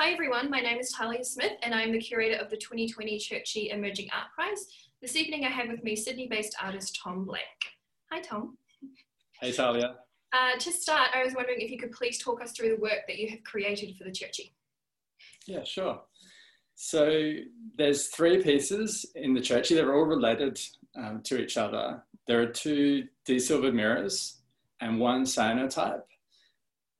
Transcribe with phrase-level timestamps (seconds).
[0.00, 3.70] hi everyone, my name is Talia Smith and I'm the curator of the 2020 Churchie
[3.70, 4.66] Emerging Art Prize.
[5.02, 7.42] This evening I have with me Sydney-based artist Tom Black.
[8.10, 8.56] Hi Tom.
[9.42, 9.96] Hey Talia.
[10.32, 13.00] Uh, to start, I was wondering if you could please talk us through the work
[13.08, 14.52] that you have created for the Churchie.
[15.46, 16.00] Yeah, sure.
[16.76, 17.34] So
[17.76, 19.74] there's three pieces in the Churchie.
[19.74, 20.58] They're all related
[20.96, 22.02] um, to each other.
[22.26, 24.38] There are two desilvered mirrors
[24.80, 26.04] and one cyanotype.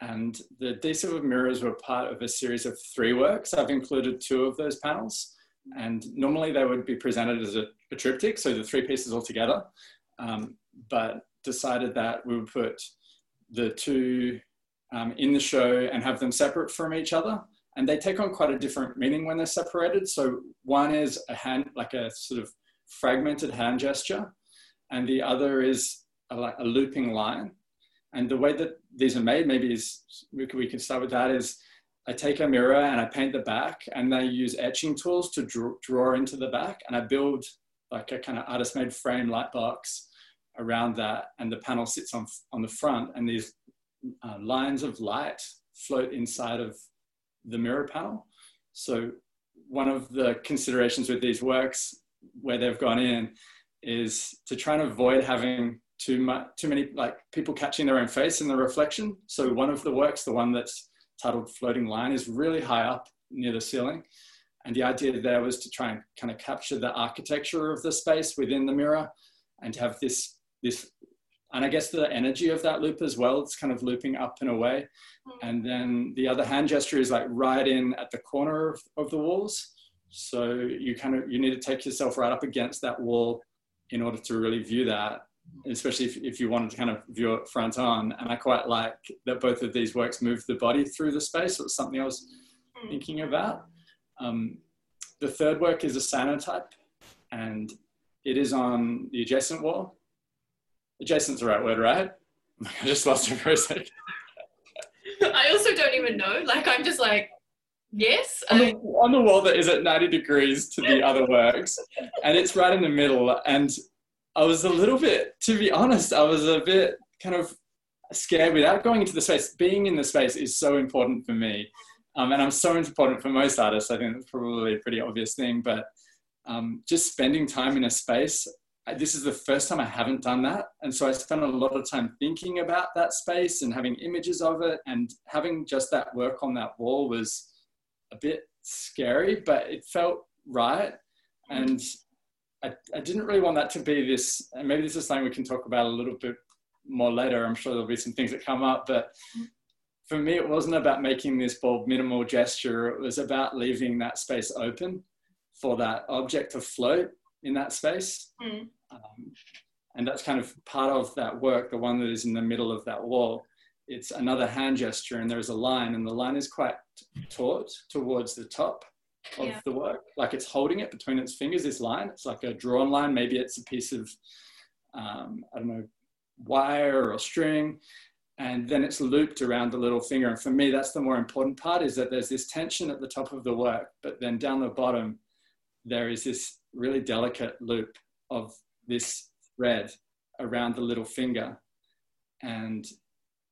[0.00, 3.52] And the desilvered mirrors were part of a series of three works.
[3.52, 5.34] I've included two of those panels.
[5.76, 9.22] And normally they would be presented as a, a triptych, so the three pieces all
[9.22, 9.62] together.
[10.18, 10.56] Um,
[10.88, 12.80] but decided that we would put
[13.50, 14.40] the two
[14.92, 17.40] um, in the show and have them separate from each other.
[17.76, 20.08] And they take on quite a different meaning when they're separated.
[20.08, 22.50] So one is a hand, like a sort of
[22.88, 24.32] fragmented hand gesture,
[24.90, 27.52] and the other is a, a looping line.
[28.12, 31.10] And the way that these are made, maybe is we can, we can start with
[31.10, 31.30] that.
[31.30, 31.58] Is
[32.08, 35.42] I take a mirror and I paint the back, and I use etching tools to
[35.44, 37.44] draw, draw into the back, and I build
[37.90, 40.08] like a kind of artist-made frame light box
[40.58, 43.52] around that, and the panel sits on on the front, and these
[44.22, 45.40] uh, lines of light
[45.74, 46.76] float inside of
[47.44, 48.26] the mirror panel.
[48.72, 49.12] So
[49.68, 51.94] one of the considerations with these works
[52.40, 53.30] where they've gone in
[53.82, 58.08] is to try and avoid having too much, too many like people catching their own
[58.08, 59.16] face in the reflection.
[59.26, 60.90] So one of the works, the one that's
[61.22, 64.02] titled Floating Line, is really high up near the ceiling.
[64.64, 67.92] And the idea there was to try and kind of capture the architecture of the
[67.92, 69.08] space within the mirror
[69.62, 70.90] and to have this, this,
[71.52, 73.40] and I guess the energy of that loop as well.
[73.40, 74.86] It's kind of looping up and away.
[75.28, 75.48] Mm.
[75.48, 79.10] And then the other hand gesture is like right in at the corner of, of
[79.10, 79.74] the walls.
[80.10, 83.42] So you kind of, you need to take yourself right up against that wall
[83.90, 85.20] in order to really view that
[85.66, 88.12] especially if, if you wanted to kind of view it front on.
[88.18, 91.56] And I quite like that both of these works move the body through the space.
[91.56, 92.26] So it's something I was
[92.76, 92.88] hmm.
[92.88, 93.66] thinking about.
[94.20, 94.58] Um,
[95.20, 96.72] the third work is a cyanotype,
[97.30, 97.72] and
[98.24, 99.98] it is on the adjacent wall.
[101.02, 102.10] Adjacent's the right word, right?
[102.82, 103.90] I just lost it for a second.
[105.22, 106.42] I also don't even know.
[106.44, 107.30] Like, I'm just like,
[107.92, 108.42] yes.
[108.50, 111.78] On the, on the wall that is at 90 degrees to the other works,
[112.24, 113.38] and it's right in the middle.
[113.46, 113.70] And
[114.36, 117.52] I was a little bit, to be honest, I was a bit kind of
[118.12, 119.54] scared without going into the space.
[119.54, 121.68] Being in the space is so important for me.
[122.16, 123.90] Um, and I'm so important for most artists.
[123.90, 125.62] I think that's probably a pretty obvious thing.
[125.62, 125.84] But
[126.46, 128.46] um, just spending time in a space,
[128.96, 130.66] this is the first time I haven't done that.
[130.82, 134.40] And so I spent a lot of time thinking about that space and having images
[134.40, 134.80] of it.
[134.86, 137.48] And having just that work on that wall was
[138.12, 140.94] a bit scary, but it felt right.
[141.48, 141.80] And
[142.62, 145.30] I, I didn't really want that to be this, and maybe this is something we
[145.30, 146.36] can talk about a little bit
[146.86, 147.44] more later.
[147.44, 149.08] I'm sure there'll be some things that come up, but
[150.06, 152.88] for me, it wasn't about making this bold minimal gesture.
[152.88, 155.02] It was about leaving that space open
[155.54, 157.10] for that object to float
[157.42, 158.32] in that space.
[158.42, 158.68] Mm.
[158.90, 159.32] Um,
[159.96, 162.72] and that's kind of part of that work, the one that is in the middle
[162.72, 163.44] of that wall.
[163.88, 166.74] It's another hand gesture, and there's a line, and the line is quite
[167.30, 168.84] taut towards the top
[169.38, 169.60] of yeah.
[169.64, 170.00] the work.
[170.16, 172.08] Like it's holding it between its fingers, this line.
[172.08, 173.14] It's like a drawn line.
[173.14, 174.10] Maybe it's a piece of,
[174.94, 175.84] um, I don't know,
[176.44, 177.78] wire or string.
[178.38, 180.28] And then it's looped around the little finger.
[180.28, 183.06] And for me, that's the more important part is that there's this tension at the
[183.06, 185.18] top of the work, but then down the bottom,
[185.84, 187.96] there is this really delicate loop
[188.30, 188.54] of
[188.88, 189.90] this thread
[190.40, 191.60] around the little finger.
[192.42, 192.86] And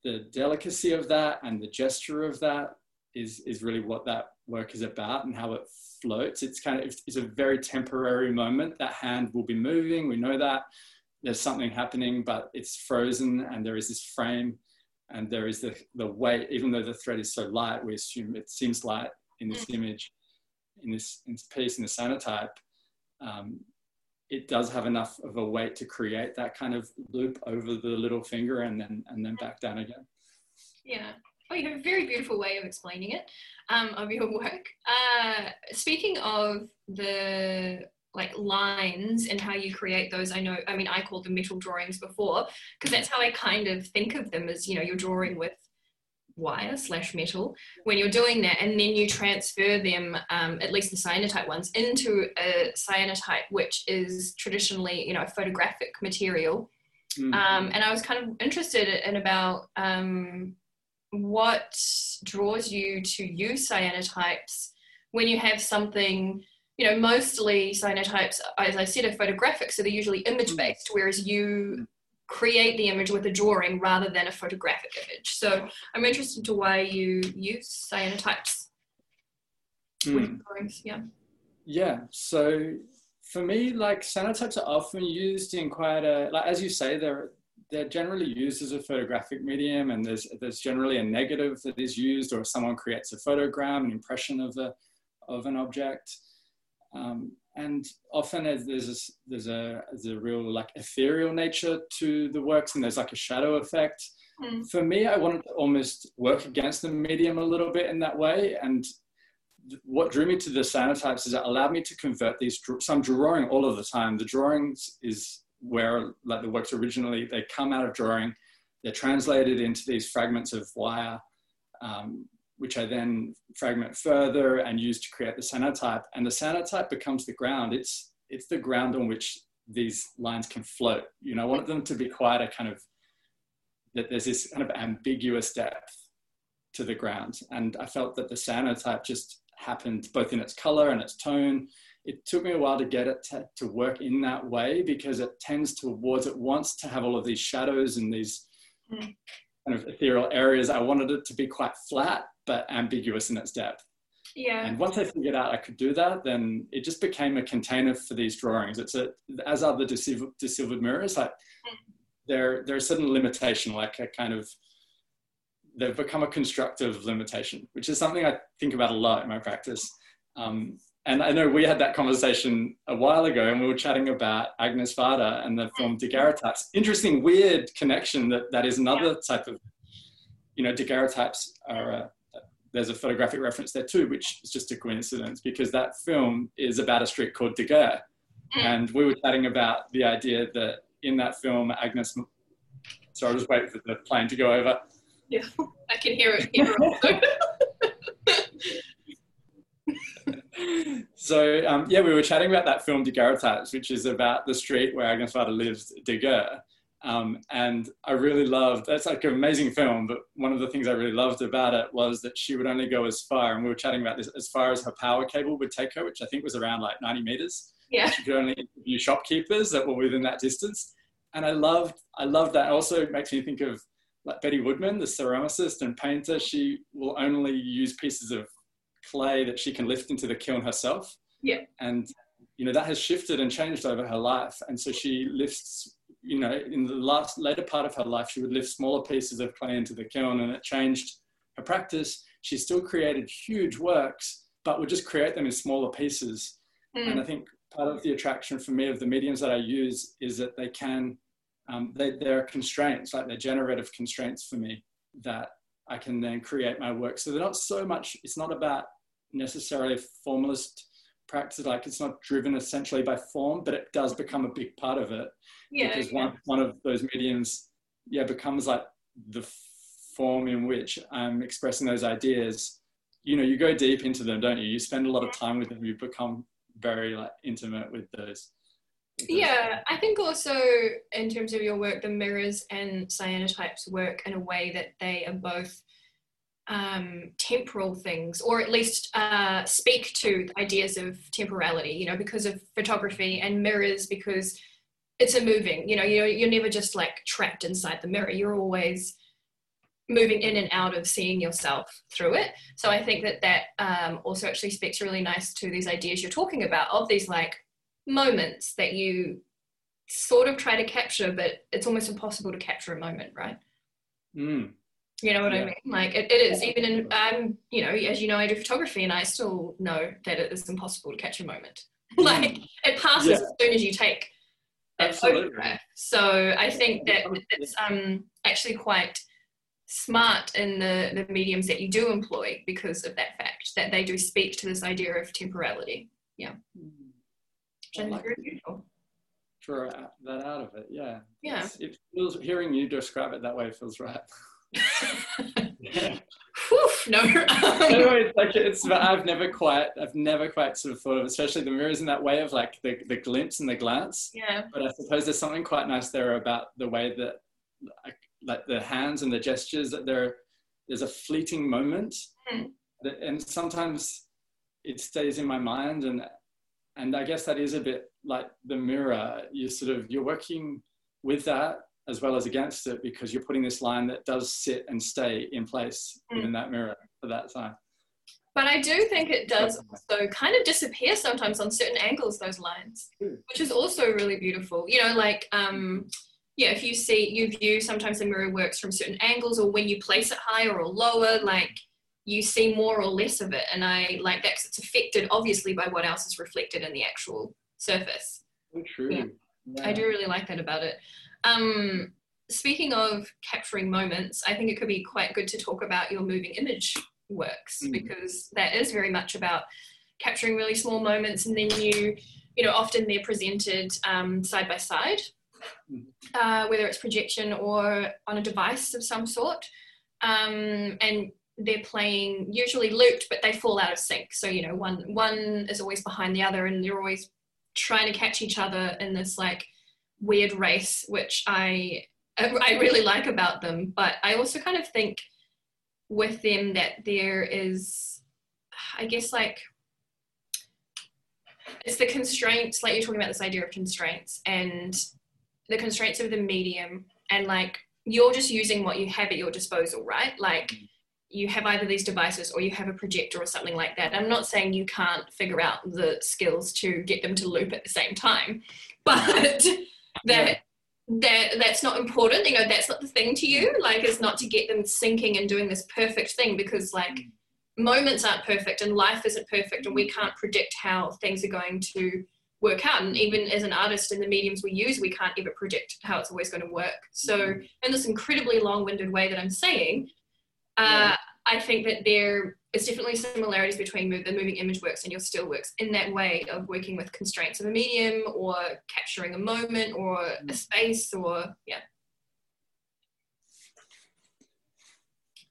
[0.05, 2.78] the delicacy of that and the gesture of that
[3.19, 5.63] is, is really what that work is about and how it
[6.01, 6.43] floats.
[6.43, 8.75] It's kind of it's a very temporary moment.
[8.79, 10.09] That hand will be moving.
[10.09, 10.63] We know that
[11.23, 14.59] there's something happening, but it's frozen, and there is this frame,
[15.11, 16.49] and there is the the weight.
[16.51, 20.13] Even though the thread is so light, we assume it seems light in this image,
[20.83, 22.49] in this, in this piece in the cyanotype.
[23.21, 23.61] Um,
[24.31, 27.89] it does have enough of a weight to create that kind of loop over the
[27.89, 30.07] little finger and then and then back down again.
[30.85, 31.13] Yeah.
[31.51, 33.31] Oh, you have a very beautiful way of explaining it
[33.71, 34.67] um, of your work.
[34.87, 37.81] Uh, speaking of the
[38.15, 41.59] like lines and how you create those, I know, I mean, I called them metal
[41.59, 42.47] drawings before
[42.79, 45.53] because that's how I kind of think of them as, you know, you're drawing with
[46.39, 47.55] wire slash metal
[47.85, 51.71] when you're doing that and then you transfer them um, at least the cyanotype ones
[51.75, 56.71] into a cyanotype which is traditionally you know a photographic material
[57.19, 57.35] mm-hmm.
[57.35, 60.55] um, and i was kind of interested in about um,
[61.11, 61.77] what
[62.25, 64.71] draws you to use cyanotypes
[65.13, 66.43] when you have something
[66.77, 70.33] you know mostly cyanotypes as i said are photographic so they're usually mm.
[70.33, 71.87] image based whereas you
[72.27, 76.53] create the image with a drawing rather than a photographic image so i'm interested to
[76.53, 78.69] why you use cyanotypes
[80.05, 80.15] hmm.
[80.15, 80.83] with drawings.
[80.85, 81.01] Yeah.
[81.65, 82.01] Yeah.
[82.11, 82.75] So
[83.23, 87.31] for me, like cyanotypes are often used in quite a like as you say, they're
[87.71, 91.99] they're generally used as a photographic medium, and there's there's generally a negative that is
[91.99, 94.75] used, or someone creates a photogram, an impression of the
[95.29, 96.17] of an object.
[96.95, 98.95] Um, and often there's a,
[99.27, 103.17] there's a there's a real like ethereal nature to the works, and there's like a
[103.17, 104.03] shadow effect.
[104.43, 104.71] Mm.
[104.71, 108.17] For me, I wanted to almost work against the medium a little bit in that
[108.17, 108.85] way, and
[109.85, 112.61] what drew me to the cyanotypes is it allowed me to convert these.
[112.81, 114.17] So I'm drawing all of the time.
[114.17, 118.35] The drawings is where like the works originally they come out of drawing.
[118.83, 121.19] They're translated into these fragments of wire,
[121.83, 122.27] um,
[122.59, 126.03] which I then fragment further and use to create the cyanotype.
[126.15, 127.75] And the cyanotype becomes the ground.
[127.75, 131.05] It's it's the ground on which these lines can float.
[131.23, 132.81] You know, I want them to be quite a kind of
[133.95, 136.09] that there's this kind of ambiguous depth
[136.75, 137.41] to the ground.
[137.51, 141.69] And I felt that the cyanotype just happened both in its color and its tone.
[142.05, 145.21] It took me a while to get it to, to work in that way because
[145.21, 148.47] it tends towards, it wants to have all of these shadows and these
[148.91, 149.01] mm.
[149.01, 150.71] kind of ethereal areas.
[150.71, 153.85] I wanted it to be quite flat, but ambiguous in its depth.
[154.35, 154.65] Yeah.
[154.67, 157.95] And once I figured out I could do that, then it just became a container
[157.95, 158.79] for these drawings.
[158.79, 159.11] It's a,
[159.47, 161.93] as are the desilvered mirrors, like mm.
[162.27, 164.49] there, there's a certain limitation, like a kind of,
[165.79, 169.39] they've become a constructive limitation, which is something I think about a lot in my
[169.39, 169.91] practice.
[170.37, 170.79] Um,
[171.09, 174.49] and I know we had that conversation a while ago, and we were chatting about
[174.61, 176.69] Agnes Varda and the film Daguerreotypes.
[176.75, 179.15] Interesting, weird connection that that is another yeah.
[179.27, 179.59] type of,
[180.55, 181.91] you know, daguerreotypes are.
[181.93, 182.11] A,
[182.75, 186.79] there's a photographic reference there too, which is just a coincidence because that film is
[186.79, 188.03] about a street called Daguerre,
[188.55, 188.63] mm.
[188.63, 192.15] and we were chatting about the idea that in that film, Agnes.
[193.15, 194.79] Sorry, I'll just wait for the plane to go over.
[195.31, 195.41] Yeah,
[195.91, 197.19] I can hear it here also.
[201.15, 204.95] so um, yeah, we were chatting about that film Daguerreotypes, which is about the street
[204.95, 206.63] where Agnes Varda lives, Daguerre.
[207.05, 210.89] Um, and I really loved, that's like an amazing film, but one of the things
[210.89, 213.69] I really loved about it was that she would only go as far, and we
[213.69, 216.27] were chatting about this, as far as her power cable would take her, which I
[216.27, 217.73] think was around like 90 meters.
[217.89, 218.11] Yeah.
[218.11, 220.95] She could only interview shopkeepers that were within that distance.
[221.35, 222.71] And I loved, I loved that.
[222.71, 223.81] Also makes me think of
[224.25, 228.47] like Betty Woodman, the ceramicist and painter, she will only use pieces of
[229.11, 231.17] clay that she can lift into the kiln herself.
[231.43, 231.61] Yeah.
[231.81, 232.07] And,
[232.57, 234.57] you know, that has shifted and changed over her life.
[234.69, 238.41] And so she lifts, you know, in the last later part of her life, she
[238.41, 241.19] would lift smaller pieces of clay into the kiln and it changed
[241.57, 242.25] her practice.
[242.43, 246.59] She still created huge works, but would just create them in smaller pieces.
[246.97, 247.13] Mm.
[247.13, 250.17] And I think part of the attraction for me of the mediums that I use
[250.21, 251.19] is that they can
[251.71, 254.83] um, they, there are constraints, like they're generative constraints for me
[255.23, 255.51] that
[255.89, 257.19] I can then create my work.
[257.19, 258.85] So they're not so much, it's not about
[259.33, 260.87] necessarily formalist
[261.27, 264.99] practice, like it's not driven essentially by form, but it does become a big part
[264.99, 265.29] of it.
[265.71, 266.25] Yeah, because yeah.
[266.25, 267.69] one, one of those mediums,
[268.09, 268.83] yeah, becomes like
[269.31, 269.47] the
[270.17, 272.81] form in which I'm expressing those ideas.
[273.25, 274.65] You know, you go deep into them, don't you?
[274.65, 276.45] You spend a lot of time with them, you become
[276.81, 278.53] very like intimate with those
[279.29, 280.55] yeah i think also
[281.13, 285.25] in terms of your work the mirrors and cyanotypes work in a way that they
[285.27, 285.83] are both
[286.69, 292.47] um, temporal things or at least uh, speak to ideas of temporality you know because
[292.47, 294.59] of photography and mirrors because
[295.19, 298.55] it's a moving you know you're, you're never just like trapped inside the mirror you're
[298.55, 299.17] always
[300.11, 304.21] moving in and out of seeing yourself through it so i think that that um,
[304.25, 307.57] also actually speaks really nice to these ideas you're talking about of these like
[308.07, 309.41] moments that you
[310.09, 313.59] sort of try to capture, but it's almost impossible to capture a moment, right?
[314.37, 314.73] Mm.
[315.23, 315.63] You know what yeah.
[315.63, 315.75] I mean?
[315.85, 319.05] Like it, it is even in um, you know, as you know, I do photography
[319.05, 321.85] and I still know that it is impossible to catch a moment.
[322.19, 323.35] like it passes yeah.
[323.35, 324.29] as soon as you take
[324.99, 325.43] that Absolutely.
[325.43, 325.81] photograph.
[325.95, 329.19] So I think that it's um actually quite
[329.87, 334.05] smart in the, the mediums that you do employ because of that fact that they
[334.05, 336.11] do speak to this idea of temporality.
[336.37, 336.53] Yeah.
[336.79, 337.09] Mm
[337.97, 338.85] like very beautiful.
[339.63, 339.91] Draw
[340.25, 341.21] that out of it, yeah.
[341.43, 341.69] Yeah.
[341.79, 344.21] It feels hearing you describe it that way feels right.
[346.73, 347.21] Oof, no.
[347.83, 351.71] anyway, like it's I've never quite I've never quite sort of thought of especially the
[351.71, 354.31] mirrors in that way of like the, the glimpse and the glance.
[354.35, 354.65] Yeah.
[354.73, 357.37] But I suppose there's something quite nice there about the way that
[358.05, 360.37] like, like the hands and the gestures that there
[360.89, 362.15] there's a fleeting moment
[362.53, 362.71] mm.
[363.03, 364.27] that, and sometimes
[364.85, 366.23] it stays in my mind and
[366.97, 369.43] and I guess that is a bit like the mirror.
[369.53, 370.83] You sort of you're working
[371.23, 374.85] with that as well as against it because you're putting this line that does sit
[374.89, 376.37] and stay in place mm.
[376.37, 377.75] within that mirror for that time.
[378.55, 382.59] But I do think it does also kind of disappear sometimes on certain angles, those
[382.59, 384.85] lines, which is also really beautiful.
[384.89, 386.09] You know, like, um,
[386.57, 389.87] yeah, if you see, you view sometimes the mirror works from certain angles, or when
[389.87, 391.71] you place it higher or lower, like
[392.25, 393.65] you see more or less of it.
[393.73, 397.05] And I like that because it's affected obviously by what else is reflected in the
[397.05, 398.43] actual surface.
[398.75, 399.15] So true.
[399.15, 399.25] Yeah.
[399.67, 399.89] Yeah.
[399.89, 400.97] I do really like that about it.
[401.45, 402.13] Um,
[402.51, 406.23] speaking of capturing moments, I think it could be quite good to talk about your
[406.23, 406.95] moving image
[407.29, 407.93] works mm.
[407.93, 409.63] because that is very much about
[410.19, 412.17] capturing really small moments and then you
[412.57, 415.21] you know often they're presented um, side by side
[415.93, 416.05] mm.
[416.35, 419.65] uh, whether it's projection or on a device of some sort
[420.23, 424.75] um, and they're playing usually looped but they fall out of sync so you know
[424.75, 427.31] one one is always behind the other and they're always
[427.75, 429.65] trying to catch each other in this like
[430.21, 432.03] weird race which i
[432.39, 435.19] i really like about them but i also kind of think
[436.09, 438.23] with them that there is
[438.99, 439.61] i guess like
[441.85, 444.95] it's the constraints like you're talking about this idea of constraints and
[445.69, 449.51] the constraints of the medium and like you're just using what you have at your
[449.51, 450.33] disposal right?
[450.39, 450.89] Like mm.
[451.29, 454.15] you have either these devices or you have a projector or something like that.
[454.15, 457.85] I'm not saying you can't figure out the skills to get them to loop at
[457.85, 458.63] the same time
[459.05, 459.67] but
[460.25, 460.59] that
[461.09, 464.37] that that's not important you know that's not the thing to you like it's not
[464.37, 467.21] to get them syncing and doing this perfect thing because like
[467.79, 471.81] moments aren't perfect and life isn't perfect and we can't predict how things are going
[471.81, 472.25] to
[472.61, 473.03] work out.
[473.03, 476.19] And even as an artist in the mediums we use we can't ever predict how
[476.19, 477.01] it's always going to work.
[477.13, 477.69] So mm.
[477.85, 480.09] in this incredibly long-winded way that i'm saying
[480.77, 485.21] uh, I think that there is definitely similarities between the moving image works and your
[485.21, 488.55] still works in that way of working with constraints of a medium or
[488.95, 491.81] capturing a moment or a space or yeah.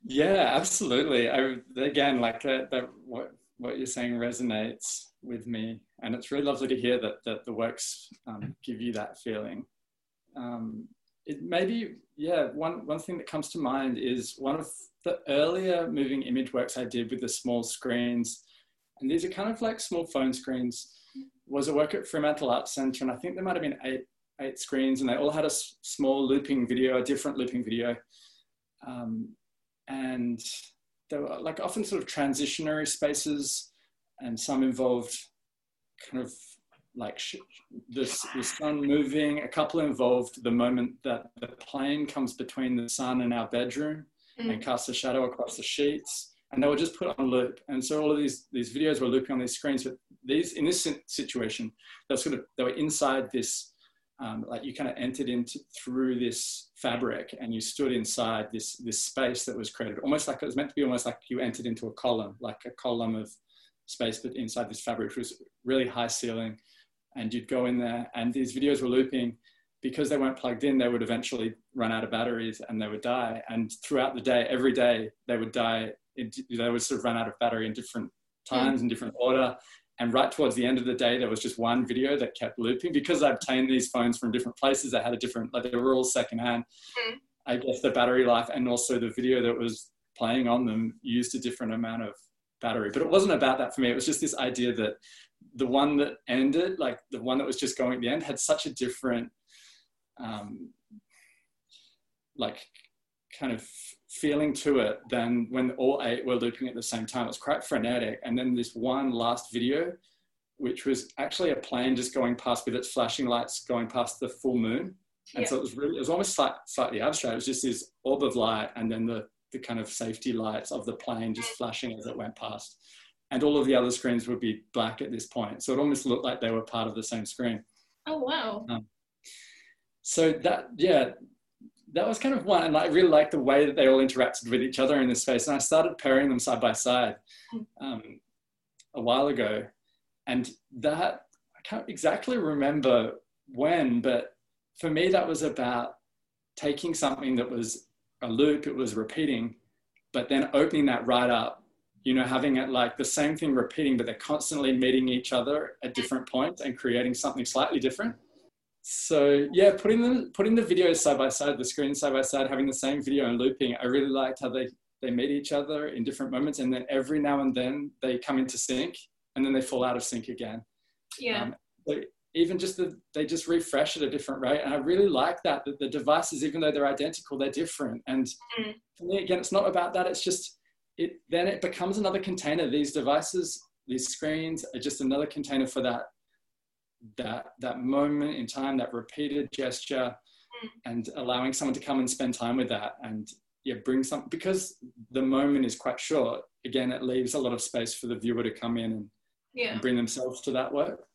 [0.10, 1.30] Yeah, absolutely.
[1.30, 6.46] I again like that, that what what you're saying resonates with me, and it's really
[6.46, 9.66] lovely to hear that that the works um, give you that feeling.
[10.38, 10.88] Um,
[11.28, 14.68] it maybe yeah one one thing that comes to mind is one of
[15.04, 18.44] the earlier moving image works I did with the small screens,
[19.00, 20.96] and these are kind of like small phone screens,
[21.46, 24.06] was a work at Fremantle Arts Centre, and I think there might have been eight
[24.42, 25.50] eight screens, and they all had a
[25.82, 27.96] small looping video, a different looping video,
[28.88, 29.30] um,
[29.88, 30.40] and
[31.10, 33.72] they were like often sort of transitionary spaces,
[34.20, 35.18] and some involved
[36.10, 36.32] kind of
[36.98, 37.22] like
[37.90, 39.40] this the sun moving.
[39.40, 44.06] A couple involved the moment that the plane comes between the sun and our bedroom
[44.40, 44.52] mm.
[44.52, 46.34] and casts a shadow across the sheets.
[46.52, 47.60] And they were just put on loop.
[47.68, 49.84] And so all of these, these videos were looping on these screens.
[49.84, 51.72] But these, in this situation,
[52.08, 53.74] they were sort of, they were inside this,
[54.22, 58.78] um, like you kind of entered into through this fabric and you stood inside this,
[58.78, 61.42] this space that was created, almost like it was meant to be almost like you
[61.42, 63.30] entered into a column, like a column of
[63.86, 66.58] space, but inside this fabric, which was really high ceiling
[67.16, 69.38] and you'd go in there and these videos were looping.
[69.84, 73.02] Because they weren't plugged in they would eventually run out of batteries and they would
[73.02, 73.42] die.
[73.48, 77.28] And throughout the day every day they would die they would sort of run out
[77.28, 78.12] of battery in different
[78.50, 78.84] times mm.
[78.84, 79.56] in different order.
[80.00, 82.58] And right towards the end of the day there was just one video that kept
[82.58, 82.92] looping.
[82.92, 85.94] Because i obtained these phones from different places they had a different like they were
[85.94, 86.64] all secondhand.
[87.08, 87.14] Mm.
[87.46, 91.36] i guess the battery life and also the video that was playing on them used
[91.36, 92.14] a different amount of
[92.62, 92.90] battery.
[92.92, 93.92] But it wasn't about that for me.
[93.92, 94.96] It was just this idea that
[95.58, 98.40] the one that ended, like the one that was just going at the end, had
[98.40, 99.30] such a different,
[100.20, 100.70] um,
[102.38, 102.60] like,
[103.38, 103.68] kind of
[104.10, 107.26] feeling to it than when all eight were looping at the same time.
[107.26, 108.20] It was quite frenetic.
[108.24, 109.94] And then this one last video,
[110.58, 114.30] which was actually a plane just going past with its flashing lights going past the
[114.30, 114.96] full moon.
[115.36, 115.46] And yeah.
[115.46, 117.34] so it was really, it was almost slight, slightly abstract.
[117.34, 120.72] It was just this orb of light and then the, the kind of safety lights
[120.72, 122.78] of the plane just flashing as it went past
[123.32, 125.62] and all of the other screens would be black at this point.
[125.64, 127.64] So it almost looked like they were part of the same screen.
[128.06, 128.66] Oh, wow.
[128.70, 128.86] Um,
[130.02, 131.10] so that, yeah,
[131.94, 132.64] that was kind of one.
[132.64, 135.24] And I really liked the way that they all interacted with each other in this
[135.24, 135.48] space.
[135.48, 137.18] And I started pairing them side by side
[137.82, 138.20] um,
[138.96, 139.66] a while ago.
[140.26, 143.14] And that, I can't exactly remember
[143.50, 144.36] when, but
[144.80, 145.96] for me, that was about
[146.56, 147.88] taking something that was
[148.22, 149.56] a loop, it was repeating,
[150.14, 151.64] but then opening that right up
[152.04, 155.74] you know, having it like the same thing repeating, but they're constantly meeting each other
[155.84, 158.16] at different points and creating something slightly different.
[158.82, 162.50] So yeah, putting the putting the videos side by side, the screens side by side,
[162.50, 164.70] having the same video and looping, I really liked how they
[165.02, 168.40] they meet each other in different moments, and then every now and then they come
[168.40, 168.96] into sync,
[169.36, 170.62] and then they fall out of sync again.
[171.20, 171.52] Yeah.
[171.88, 175.42] Um, even just the, they just refresh at a different rate, and I really like
[175.44, 178.02] that that the devices, even though they're identical, they're different.
[178.08, 178.26] And
[178.60, 178.74] mm.
[178.98, 180.08] for me, again, it's not about that.
[180.08, 180.57] It's just
[180.98, 182.70] it then it becomes another container.
[182.70, 186.04] These devices, these screens are just another container for that
[187.18, 190.16] that that moment in time, that repeated gesture,
[190.64, 190.70] mm.
[190.86, 193.28] and allowing someone to come and spend time with that and
[193.64, 194.78] yeah, bring some because
[195.12, 196.42] the moment is quite short.
[196.66, 199.06] Again, it leaves a lot of space for the viewer to come in and,
[199.54, 199.74] yeah.
[199.74, 201.06] and bring themselves to that work.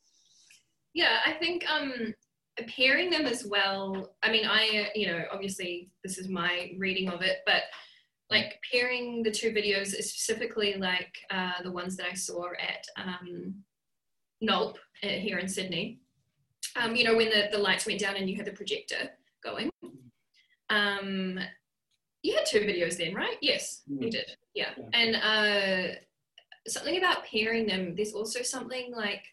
[0.94, 2.14] Yeah, I think um,
[2.68, 4.14] pairing them as well.
[4.22, 7.62] I mean, I you know obviously this is my reading of it, but
[8.32, 13.54] like pairing the two videos, specifically like uh, the ones that I saw at um,
[14.42, 16.00] Knulp uh, here in Sydney.
[16.76, 19.10] Um, you know, when the, the lights went down and you had the projector
[19.44, 19.70] going.
[20.70, 21.38] Um,
[22.22, 23.36] you had two videos then, right?
[23.42, 24.30] Yes, you did.
[24.54, 24.70] Yeah.
[24.76, 24.84] yeah.
[24.94, 25.94] And uh,
[26.66, 29.24] something about pairing them, there's also something like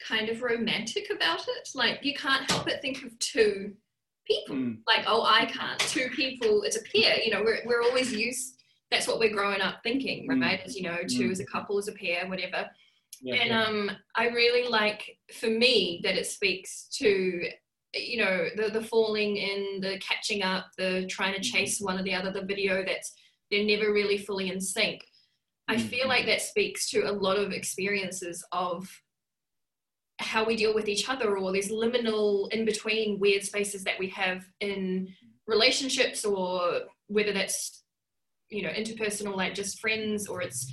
[0.00, 1.70] kind of romantic about it.
[1.74, 3.74] Like you can't help but think of two
[4.26, 4.56] people.
[4.56, 4.78] Mm.
[4.86, 5.78] Like, oh, I can't.
[5.80, 7.18] Two people, it's a pair.
[7.22, 10.40] You know, we're, we're always used, that's what we're growing up thinking, hmm.
[10.40, 10.60] right?
[10.60, 10.64] Mm.
[10.64, 11.32] As you know, two mm.
[11.32, 12.68] as a couple, as a pair, whatever.
[13.20, 13.62] Yeah, and yeah.
[13.62, 17.48] um, I really like, for me, that it speaks to
[17.94, 21.56] you know the the falling in the catching up the trying to mm-hmm.
[21.56, 23.14] chase one or the other the video that's
[23.50, 25.04] they're never really fully in sync
[25.68, 26.08] i feel mm-hmm.
[26.08, 28.88] like that speaks to a lot of experiences of
[30.18, 34.08] how we deal with each other or these liminal in between weird spaces that we
[34.08, 35.08] have in
[35.46, 37.82] relationships or whether that's
[38.48, 40.72] you know interpersonal like just friends or it's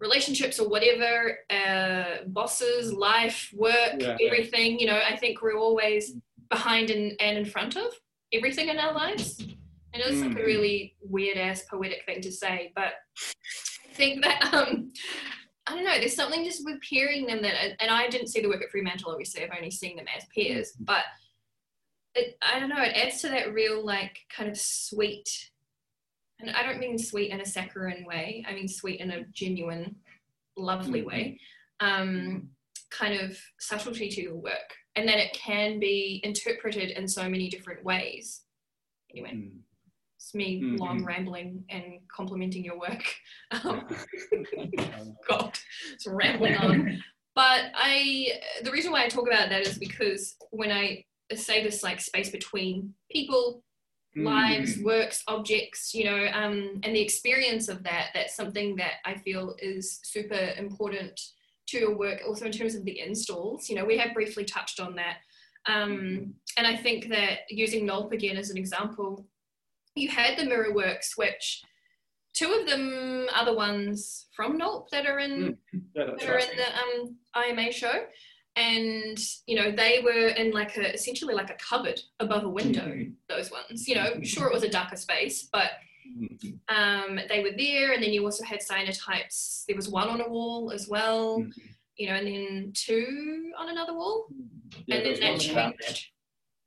[0.00, 4.16] relationships or whatever uh, bosses life work yeah.
[4.22, 6.12] everything you know i think we're always
[6.50, 7.86] behind and, and in front of
[8.32, 10.46] everything in our lives and it was like a mm.
[10.46, 12.94] really weird ass poetic thing to say but
[13.88, 14.92] i think that um
[15.66, 15.98] I don't know.
[15.98, 19.10] There's something just with pairing them that, and I didn't see the work at Fremantle.
[19.10, 20.72] Obviously, I've only seen them as pairs.
[20.72, 20.84] Mm-hmm.
[20.84, 21.04] But
[22.14, 22.82] it, I don't know.
[22.82, 25.28] It adds to that real like kind of sweet,
[26.40, 28.44] and I don't mean sweet in a saccharine way.
[28.48, 29.96] I mean sweet in a genuine,
[30.56, 31.08] lovely mm-hmm.
[31.08, 31.40] way.
[31.80, 32.50] Um,
[32.90, 37.48] kind of subtlety to your work, and that it can be interpreted in so many
[37.48, 38.42] different ways.
[39.10, 39.32] Anyway.
[39.32, 39.63] Mm
[40.24, 40.76] it's me mm-hmm.
[40.76, 43.04] long rambling and complimenting your work.
[43.50, 43.86] Um,
[45.28, 45.58] God,
[45.92, 47.02] it's rambling on.
[47.34, 48.28] But I,
[48.62, 52.30] the reason why I talk about that is because when I say this like space
[52.30, 53.62] between people,
[54.16, 54.24] mm.
[54.24, 59.16] lives, works, objects, you know, um, and the experience of that, that's something that I
[59.16, 61.20] feel is super important
[61.68, 62.20] to your work.
[62.26, 65.16] Also in terms of the installs, you know, we have briefly touched on that.
[65.66, 66.30] Um, mm-hmm.
[66.56, 69.26] and I think that using Knulp again as an example,
[69.94, 71.62] you had the mirror works which
[72.34, 76.34] two of them are the ones from Knulp that are in mm, yeah, that are
[76.34, 76.50] right.
[76.50, 78.04] in the um, IMA show,
[78.56, 82.82] and you know they were in like a essentially like a cupboard above a window.
[82.82, 83.12] Mm-hmm.
[83.28, 84.22] Those ones, you know, mm-hmm.
[84.22, 85.70] sure it was a darker space, but
[86.06, 86.74] mm-hmm.
[86.74, 87.92] um, they were there.
[87.92, 89.64] And then you also had cyanotypes.
[89.66, 91.50] There was one on a wall as well, mm-hmm.
[91.96, 94.26] you know, and then two on another wall,
[94.86, 96.10] yeah, and then that changed.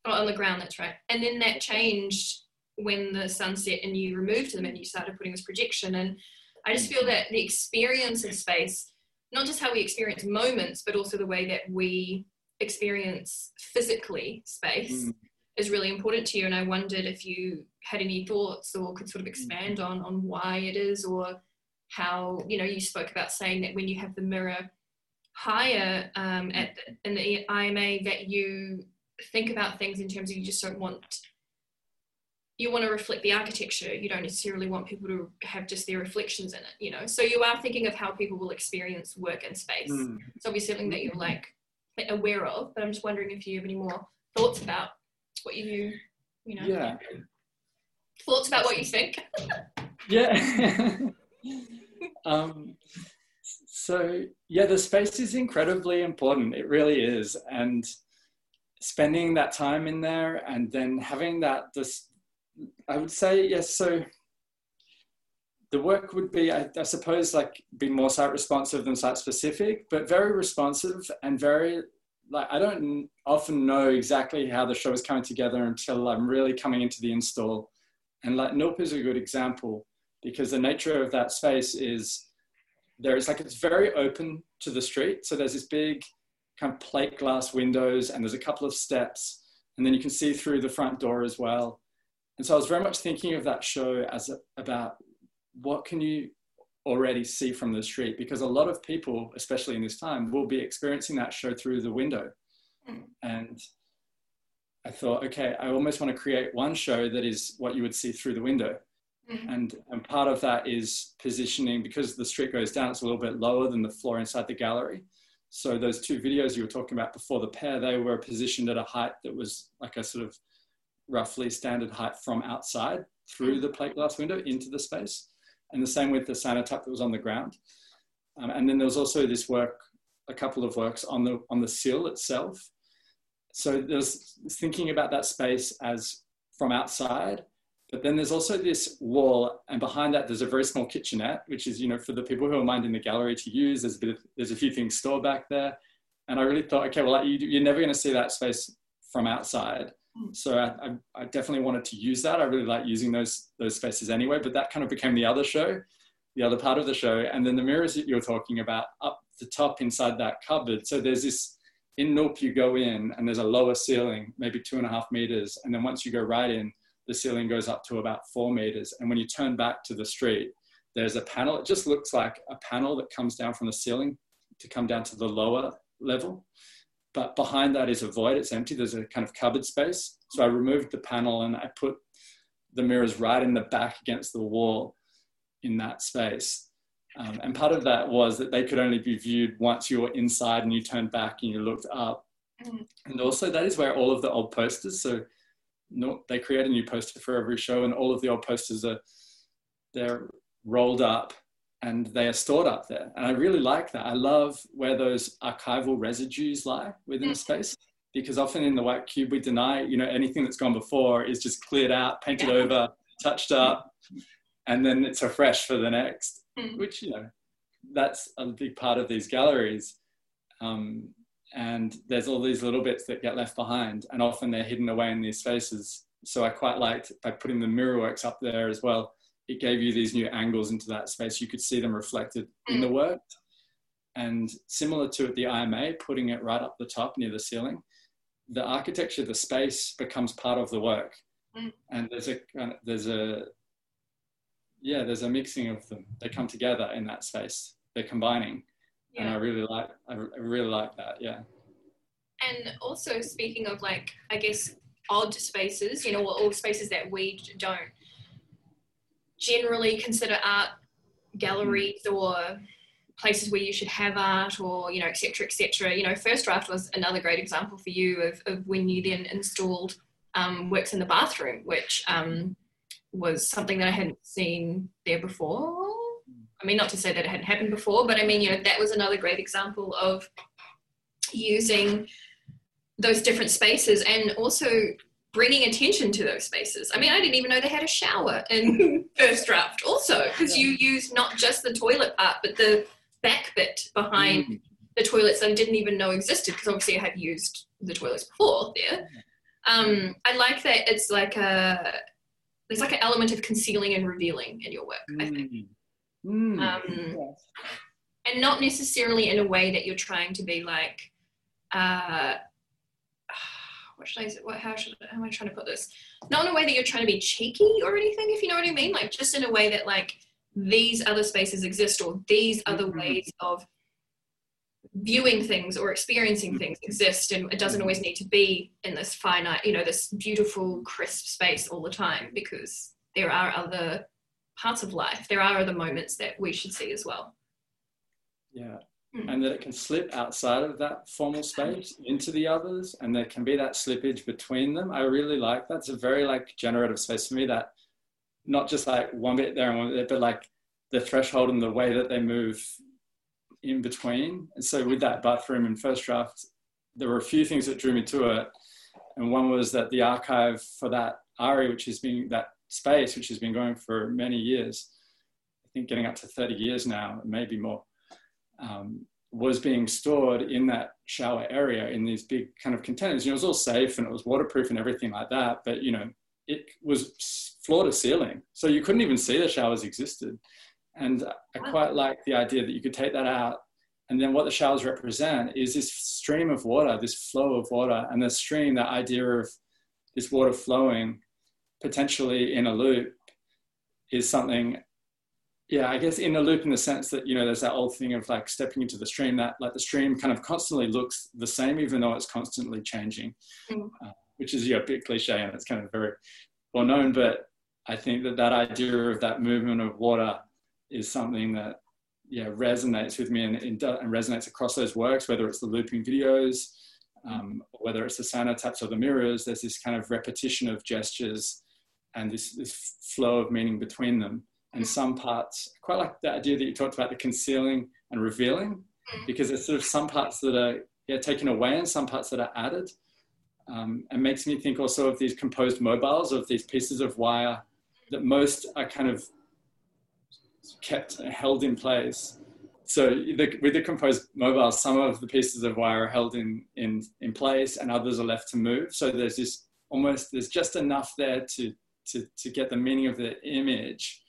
[0.05, 0.93] Oh, on the ground, that's right.
[1.09, 2.43] And then that changed
[2.77, 5.95] when the sun set and you removed them and you started putting this projection.
[5.95, 6.17] And
[6.65, 8.91] I just feel that the experience of space,
[9.31, 12.25] not just how we experience moments, but also the way that we
[12.59, 15.13] experience physically space mm.
[15.57, 16.45] is really important to you.
[16.45, 20.23] And I wondered if you had any thoughts or could sort of expand on on
[20.23, 21.41] why it is or
[21.89, 24.69] how, you know, you spoke about saying that when you have the mirror
[25.33, 28.83] higher um, at in the IMA that you
[29.31, 31.03] think about things in terms of you just don't want
[32.57, 35.99] you want to reflect the architecture you don't necessarily want people to have just their
[35.99, 37.05] reflections in it you know?
[37.05, 39.91] So you are thinking of how people will experience work and space.
[39.91, 40.17] Mm.
[40.35, 41.47] it's obviously something that you're like
[42.09, 44.89] aware of but i'm just wondering if you have any more thoughts about
[45.43, 45.93] what you
[46.47, 46.65] you know?
[46.65, 46.95] Yeah.
[48.25, 49.19] Thoughts about what you think?
[50.09, 50.97] Yeah.
[52.25, 52.75] Um
[53.67, 56.55] so yeah the space is incredibly important.
[56.55, 57.37] It really is.
[57.49, 57.85] And
[58.81, 62.06] spending that time in there and then having that this
[62.87, 63.75] I would say yes.
[63.75, 64.03] So
[65.71, 69.89] the work would be, I, I, suppose, like be more site responsive than site specific,
[69.89, 71.81] but very responsive and very
[72.29, 76.53] like I don't often know exactly how the show is coming together until I'm really
[76.53, 77.71] coming into the install.
[78.23, 79.85] And like Knulp is a good example
[80.23, 82.27] because the nature of that space is
[82.99, 85.25] there is like it's very open to the street.
[85.25, 86.03] So there's this big
[86.59, 89.43] kind of plate glass windows and there's a couple of steps
[89.77, 91.79] and then you can see through the front door as well
[92.37, 94.97] and so I was very much thinking of that show as a, about
[95.61, 96.29] what can you
[96.85, 100.47] already see from the street because a lot of people, especially in this time, will
[100.47, 102.31] be experiencing that show through the window.
[102.89, 103.03] Mm.
[103.23, 103.59] And
[104.85, 107.95] I thought, okay, I almost want to create one show that is what you would
[107.95, 108.77] see through the window.
[109.29, 109.49] Mm-hmm.
[109.49, 113.19] And, and part of that is positioning because the street goes down, it's a little
[113.19, 115.03] bit lower than the floor inside the gallery.
[115.49, 118.77] So those two videos you were talking about before the pair, they were positioned at
[118.77, 120.37] a height that was like a sort of
[121.07, 125.29] roughly standard height from outside through the plate glass window into the space.
[125.73, 127.57] And the same with the cyanotype that was on the ground.
[128.41, 129.79] Um, and then there was also this work,
[130.29, 132.59] a couple of works on the, on the sill itself.
[133.53, 136.21] So there's thinking about that space as
[136.57, 137.43] from outside
[137.91, 141.67] but then there's also this wall, and behind that there's a very small kitchenette, which
[141.67, 143.81] is you know for the people who are minding the gallery to use.
[143.81, 145.77] There's a bit of, there's a few things stored back there,
[146.27, 148.75] and I really thought, okay, well like, you, are never going to see that space
[149.11, 149.91] from outside.
[150.33, 152.39] So I, I, I, definitely wanted to use that.
[152.39, 154.39] I really like using those those spaces anyway.
[154.41, 155.81] But that kind of became the other show,
[156.35, 159.19] the other part of the show, and then the mirrors that you're talking about up
[159.39, 160.87] the top inside that cupboard.
[160.87, 161.57] So there's this
[161.97, 165.07] in Knulp you go in, and there's a lower ceiling, maybe two and a half
[165.11, 166.71] meters, and then once you go right in
[167.07, 168.93] the ceiling goes up to about four meters.
[168.99, 170.51] And when you turn back to the street,
[170.95, 171.59] there's a panel.
[171.59, 174.17] It just looks like a panel that comes down from the ceiling
[174.59, 176.45] to come down to the lower level.
[177.17, 178.75] But behind that is a void, it's empty.
[178.75, 180.19] There's a kind of cupboard space.
[180.29, 181.95] So I removed the panel and I put
[182.75, 184.95] the mirrors right in the back against the wall
[185.63, 186.69] in that space.
[187.17, 190.11] Um, and part of that was that they could only be viewed once you were
[190.11, 192.23] inside and you turned back and you looked up.
[192.63, 192.85] Mm.
[193.07, 195.25] And also, that is where all of the old posters, so
[195.89, 198.85] no, they create a new poster for every show, and all of the old posters
[198.85, 198.99] are
[199.95, 200.29] they're
[200.65, 201.33] rolled up
[201.81, 203.11] and they are stored up there.
[203.15, 204.05] And I really like that.
[204.05, 207.75] I love where those archival residues lie within a space
[208.13, 211.41] because often in the white cube we deny, you know, anything that's gone before is
[211.41, 212.89] just cleared out, painted over,
[213.21, 213.91] touched up,
[214.67, 216.43] and then it's a fresh for the next.
[216.57, 216.77] Mm.
[216.77, 217.29] Which you know,
[217.93, 219.97] that's a big part of these galleries.
[220.61, 221.13] Um,
[221.53, 225.11] and there's all these little bits that get left behind and often they're hidden away
[225.11, 228.83] in these spaces so i quite liked by putting the mirror works up there as
[228.83, 229.13] well
[229.47, 232.81] it gave you these new angles into that space you could see them reflected in
[232.81, 232.93] the mm.
[232.93, 233.21] work
[234.15, 237.81] and similar to the ima putting it right up the top near the ceiling
[238.49, 241.13] the architecture the space becomes part of the work
[241.57, 241.71] mm.
[241.91, 242.39] and there's a
[242.83, 243.45] there's a
[244.81, 248.63] yeah there's a mixing of them they come together in that space they're combining
[249.17, 249.23] yeah.
[249.23, 251.15] and I really like I really like that.
[251.19, 251.39] Yeah.
[252.47, 254.75] And also speaking of like I guess
[255.09, 257.79] odd spaces, you know, or, spaces that we don't
[259.39, 260.69] generally consider art
[261.37, 262.13] galleries mm.
[262.13, 262.59] or
[263.19, 266.69] places where you should have art or you know etc etc you know first draft
[266.69, 269.95] was another great example for you of, of when you then installed
[270.35, 272.55] um, works in the bathroom which um,
[273.11, 275.87] was something that i hadn't seen there before
[276.61, 278.61] I mean, not to say that it hadn't happened before, but I mean, you know,
[278.63, 280.27] that was another great example of
[281.31, 282.07] using
[282.97, 284.67] those different spaces and also
[285.37, 286.91] bringing attention to those spaces.
[286.93, 290.57] I mean, I didn't even know they had a shower in first draft, also, because
[290.57, 292.85] you use not just the toilet part, but the
[293.23, 294.61] back bit behind mm.
[294.97, 298.25] the toilets that I didn't even know existed, because obviously I had used the toilets
[298.25, 299.07] before there.
[299.67, 301.93] Um, I like that it's like a
[302.69, 304.97] there's like an element of concealing and revealing in your work.
[305.09, 305.21] Mm.
[305.21, 305.51] I think.
[305.51, 305.67] Mm.
[306.25, 307.43] Mm, um, yes.
[308.29, 310.99] And not necessarily in a way that you're trying to be like,
[311.73, 312.35] uh,
[313.97, 314.39] what should I say?
[314.43, 315.89] What, how should how am I trying to put this?
[316.29, 318.55] Not in a way that you're trying to be cheeky or anything, if you know
[318.55, 318.93] what I mean.
[318.93, 320.13] Like just in a way that like
[320.55, 322.99] these other spaces exist or these other mm-hmm.
[322.99, 323.65] ways of
[324.93, 326.59] viewing things or experiencing mm-hmm.
[326.59, 330.07] things exist and it doesn't always need to be in this finite you know this
[330.13, 334.05] beautiful crisp space all the time because there are other
[334.57, 335.27] parts of life.
[335.29, 337.35] There are other moments that we should see as well.
[338.51, 338.77] Yeah.
[339.15, 339.33] Mm.
[339.33, 343.25] And that it can slip outside of that formal space into the others, and there
[343.25, 344.91] can be that slippage between them.
[344.91, 345.77] I really like that.
[345.77, 347.45] It's a very like generative space for me.
[347.45, 347.71] That
[348.45, 350.49] not just like one bit there and one bit there, but like
[350.91, 352.63] the threshold and the way that they move
[353.63, 354.47] in between.
[354.55, 356.45] And so with that bathroom in first draft,
[356.95, 358.47] there were a few things that drew me to it.
[359.17, 363.27] And one was that the archive for that ARI, which has been that space, which
[363.29, 364.89] has been going for many years,
[365.65, 367.83] I think getting up to 30 years now, maybe more,
[368.59, 373.25] um, was being stored in that shower area in these big kind of containers.
[373.25, 375.83] You know, it was all safe and it was waterproof and everything like that, but
[375.83, 376.09] you know,
[376.47, 378.41] it was floor to ceiling.
[378.53, 380.39] So you couldn't even see the showers existed.
[380.95, 381.23] And
[381.55, 383.57] I quite like the idea that you could take that out
[384.09, 388.07] and then what the showers represent is this stream of water, this flow of water,
[388.09, 389.49] and the stream, that idea of
[390.15, 391.19] this water flowing
[391.81, 393.13] potentially in a loop
[394.11, 394.77] is something
[395.69, 397.95] yeah i guess in a loop in the sense that you know there's that old
[397.97, 401.29] thing of like stepping into the stream that like the stream kind of constantly looks
[401.35, 403.33] the same even though it's constantly changing
[403.71, 403.89] mm.
[404.05, 406.11] uh, which is yeah, a bit cliche and it's kind of very
[406.73, 407.47] well known but
[407.87, 410.37] I think that that idea of that movement of water
[410.91, 411.77] is something that
[412.29, 416.67] yeah resonates with me and, and resonates across those works, whether it's the looping videos,
[417.27, 419.45] um, whether it's the cyanotypes or the mirrors.
[419.45, 421.63] There's this kind of repetition of gestures
[422.15, 424.43] and this, this flow of meaning between them.
[424.73, 428.83] And some parts, quite like the idea that you talked about the concealing and revealing,
[429.25, 432.39] because there's sort of some parts that are yeah, taken away and some parts that
[432.39, 432.89] are added.
[433.69, 437.61] Um, and makes me think also of these composed mobiles, of these pieces of wire
[438.11, 439.23] that most are kind of
[440.81, 442.39] kept held in place.
[442.85, 446.63] So the, with the composed mobile, some of the pieces of wire are held in,
[446.77, 448.95] in, in place and others are left to move.
[448.95, 451.73] So there's this almost, there's just enough there to,
[452.07, 454.21] to, to get the meaning of the image,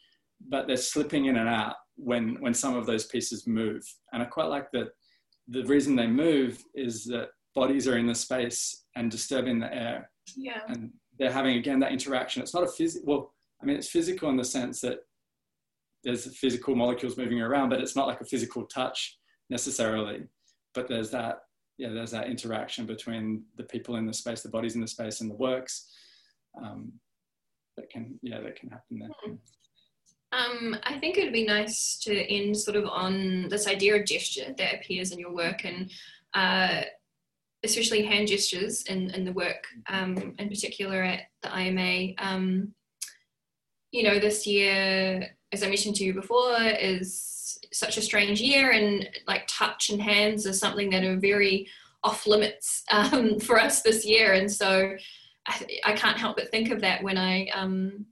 [0.48, 3.82] but they're slipping in and out when, when some of those pieces move.
[4.12, 4.88] And I quite like that
[5.48, 10.10] the reason they move is that bodies are in the space and disturbing the air.
[10.36, 10.60] Yeah.
[10.68, 12.42] And they're having, again, that interaction.
[12.42, 14.98] It's not a physical, well, I mean, it's physical in the sense that
[16.04, 19.18] there's physical molecules moving around, but it's not like a physical touch
[19.50, 20.22] necessarily.
[20.74, 21.40] But there's that,
[21.78, 25.20] yeah, there's that interaction between the people in the space, the bodies in the space,
[25.20, 25.90] and the works
[26.62, 26.92] um,
[27.76, 29.36] that can, yeah, that can happen there.
[30.30, 34.04] Um, I think it would be nice to end sort of on this idea of
[34.04, 35.90] gesture that appears in your work and
[36.34, 36.82] uh,
[37.64, 42.12] especially hand gestures in, in the work, um, in particular at the IMA.
[42.18, 42.74] Um,
[43.90, 48.72] you know, this year, as I mentioned to you before, is such a strange year,
[48.72, 51.68] and like touch and hands are something that are very
[52.04, 54.34] off limits um, for us this year.
[54.34, 54.94] And so
[55.46, 58.06] I, I, can't help but think of that when I um,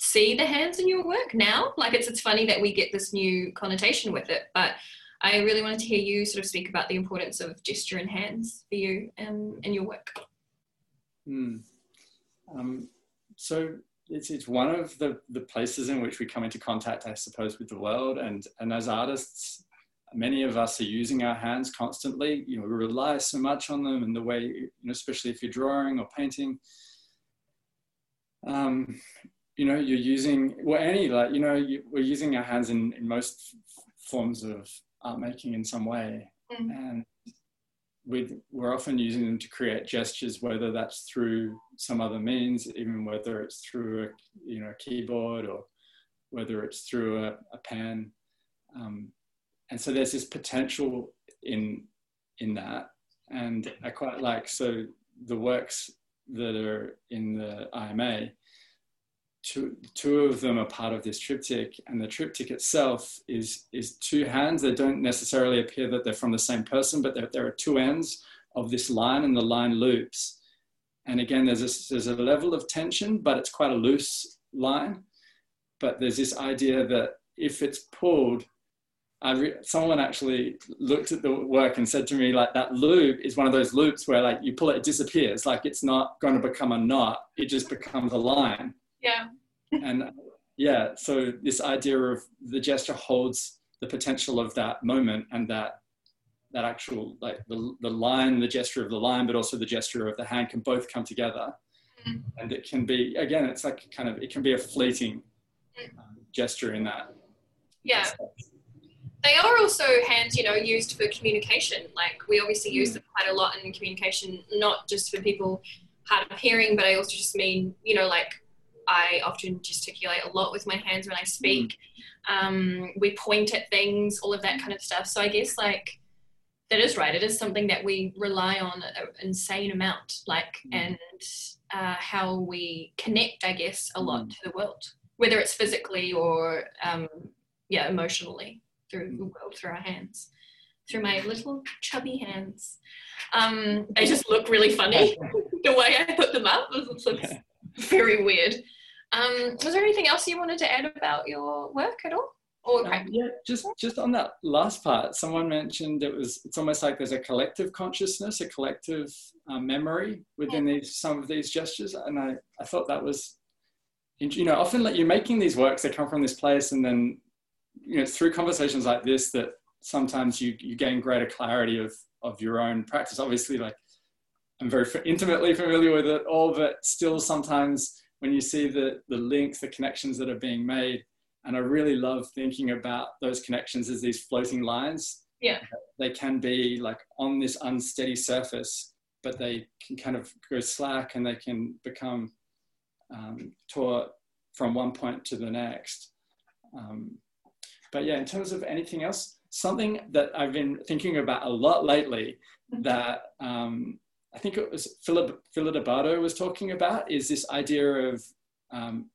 [0.00, 1.74] see the hands in your work now.
[1.76, 4.72] Like it's it's funny that we get this new connotation with it, but
[5.22, 8.08] I really wanted to hear you sort of speak about the importance of gesture and
[8.08, 10.10] hands for you um, in your work.
[11.28, 11.60] Mm.
[12.54, 12.88] Um,
[13.36, 13.74] so
[14.08, 17.58] it's, it's one of the, the places in which we come into contact, I suppose,
[17.58, 18.16] with the world.
[18.16, 19.64] And, and as artists,
[20.14, 22.44] many of us are using our hands constantly.
[22.46, 25.42] You know, we rely so much on them and the way, you know, especially if
[25.42, 26.58] you're drawing or painting.
[28.46, 28.98] Um,
[29.60, 32.94] you know, you're using, well, any, like, you know, you, we're using our hands in,
[32.94, 33.56] in most
[34.10, 34.66] forms of
[35.02, 36.32] art making in some way.
[36.50, 36.70] Mm.
[36.70, 37.04] And
[38.06, 43.04] we we're often using them to create gestures, whether that's through some other means, even
[43.04, 44.08] whether it's through a
[44.42, 45.64] you know a keyboard or
[46.30, 48.12] whether it's through a, a pen.
[48.74, 49.12] Um,
[49.70, 51.84] and so there's this potential in
[52.38, 52.92] in that,
[53.30, 54.86] and I quite like so
[55.26, 55.90] the works
[56.32, 58.30] that are in the IMA
[59.42, 63.96] two, two of them are part of this triptych and the triptych itself is, is
[63.96, 64.62] two hands.
[64.62, 68.22] They don't necessarily appear that they're from the same person, but there, are two ends
[68.56, 70.40] of this line and the line loops.
[71.06, 75.04] And again, there's, this, there's a level of tension, but it's quite a loose line.
[75.80, 78.44] But there's this idea that if it's pulled,
[79.24, 83.36] re- someone actually looked at the work and said to me, like that loop is
[83.36, 85.46] one of those loops where like you pull it, it disappears.
[85.46, 87.20] Like it's not going to become a knot.
[87.36, 88.74] It just becomes a line.
[89.02, 89.28] Yeah.
[89.72, 90.10] and
[90.56, 95.80] yeah, so this idea of the gesture holds the potential of that moment and that
[96.52, 100.08] that actual like the, the line the gesture of the line but also the gesture
[100.08, 101.52] of the hand can both come together
[102.06, 102.18] mm-hmm.
[102.38, 105.22] and it can be again it's like kind of it can be a fleeting
[105.80, 107.14] um, gesture in that
[107.84, 108.06] yeah
[109.22, 112.94] they are also hands you know used for communication like we obviously use mm.
[112.94, 115.62] them quite a lot in communication not just for people
[116.08, 118.34] hard of hearing but i also just mean you know like
[118.90, 121.76] I often gesticulate a lot with my hands when I speak.
[122.28, 122.46] Mm.
[122.46, 125.06] Um, we point at things, all of that kind of stuff.
[125.06, 126.00] So I guess like
[126.70, 127.14] that is right.
[127.14, 130.74] It is something that we rely on an insane amount, like mm.
[130.74, 130.98] and
[131.72, 134.30] uh, how we connect, I guess, a lot mm.
[134.30, 134.82] to the world,
[135.18, 137.06] whether it's physically or um,
[137.68, 140.30] yeah, emotionally through the world through our hands
[140.90, 142.78] through my little chubby hands.
[143.32, 145.16] Um, they just look really funny
[145.62, 146.70] the way I put them up.
[146.74, 147.06] It looks
[147.76, 148.56] very weird.
[149.12, 152.28] Um, was there anything else you wanted to add about your work at all?
[152.62, 156.82] Or um, yeah, just just on that last part, someone mentioned it was it's almost
[156.82, 159.08] like there's a collective consciousness, a collective
[159.48, 160.74] um, memory within yeah.
[160.74, 163.38] these some of these gestures, and I I thought that was
[164.18, 167.18] you know often like you're making these works that come from this place, and then
[167.74, 172.42] you know through conversations like this that sometimes you you gain greater clarity of of
[172.42, 173.18] your own practice.
[173.18, 173.74] Obviously, like
[174.60, 179.16] I'm very intimately familiar with it all, but still sometimes when you see the, the
[179.16, 181.04] links, the connections that are being made.
[181.44, 185.22] And I really love thinking about those connections as these floating lines.
[185.40, 185.58] Yeah.
[185.98, 191.14] They can be like on this unsteady surface, but they can kind of go slack
[191.14, 192.32] and they can become
[193.12, 194.10] um, taut
[194.54, 196.12] from one point to the next.
[196.76, 197.16] Um,
[197.92, 201.84] but yeah, in terms of anything else, something that I've been thinking about a lot
[201.84, 202.38] lately
[202.82, 203.98] that um,
[204.34, 205.86] I think it was Philip Philip
[206.20, 208.22] was talking about is this idea of
[208.72, 209.10] um,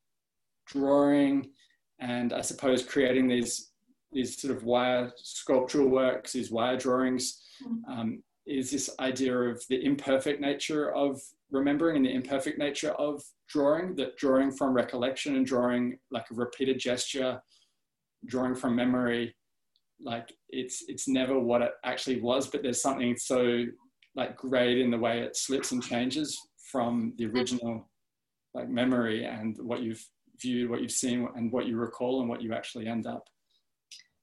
[0.68, 1.50] drawing
[2.00, 3.72] and I suppose creating these
[4.12, 7.92] these sort of wire sculptural works, these wire drawings, mm-hmm.
[7.92, 13.22] um, is this idea of the imperfect nature of remembering and the imperfect nature of
[13.50, 17.42] drawing, that drawing from recollection and drawing like a repeated gesture,
[18.26, 19.36] drawing from memory,
[20.02, 23.66] like it's it's never what it actually was, but there's something so
[24.16, 26.40] like great in the way it slips and changes
[26.72, 27.90] from the original
[28.54, 30.04] like memory and what you've
[30.42, 33.28] viewed, what you've seen, and what you recall, and what you actually end up.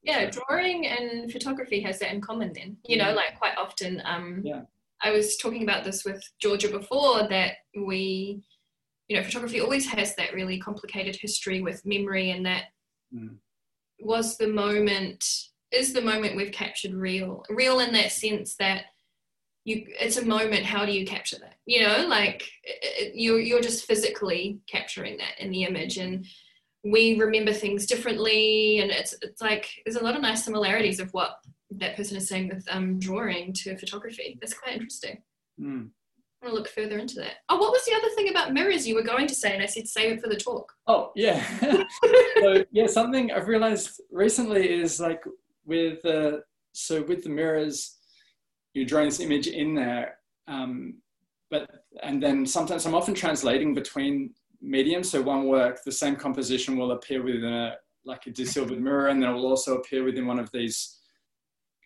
[0.01, 2.51] Yeah, drawing and photography has that in common.
[2.53, 4.01] Then you know, like quite often.
[4.05, 4.61] Um, yeah.
[5.01, 8.41] I was talking about this with Georgia before that we,
[9.07, 12.65] you know, photography always has that really complicated history with memory, and that
[13.13, 13.35] mm.
[13.99, 15.23] was the moment
[15.71, 18.83] is the moment we've captured real, real in that sense that
[19.65, 22.49] you it's a moment how do you capture that you know like
[23.13, 26.25] you're you're just physically capturing that in the image and
[26.83, 31.09] we remember things differently and it's it's like there's a lot of nice similarities of
[31.13, 31.37] what
[31.71, 35.21] that person is saying with um, drawing to photography that's quite interesting
[35.59, 35.87] mm.
[36.41, 37.35] I want to look further into that.
[37.47, 39.53] Oh, what was the other thing about mirrors you were going to say?
[39.53, 40.73] And I said save it for the talk.
[40.87, 41.41] Oh, yeah.
[42.41, 45.23] so, yeah, something I've realized recently is like
[45.65, 46.39] with, uh,
[46.73, 47.95] so with the mirrors,
[48.73, 50.17] you're drawing this image in there.
[50.47, 50.95] Um,
[51.49, 51.69] but
[52.01, 55.11] and then sometimes I'm often translating between mediums.
[55.11, 59.21] So one work, the same composition will appear within a like a desilvered mirror, and
[59.21, 60.99] then it will also appear within one of these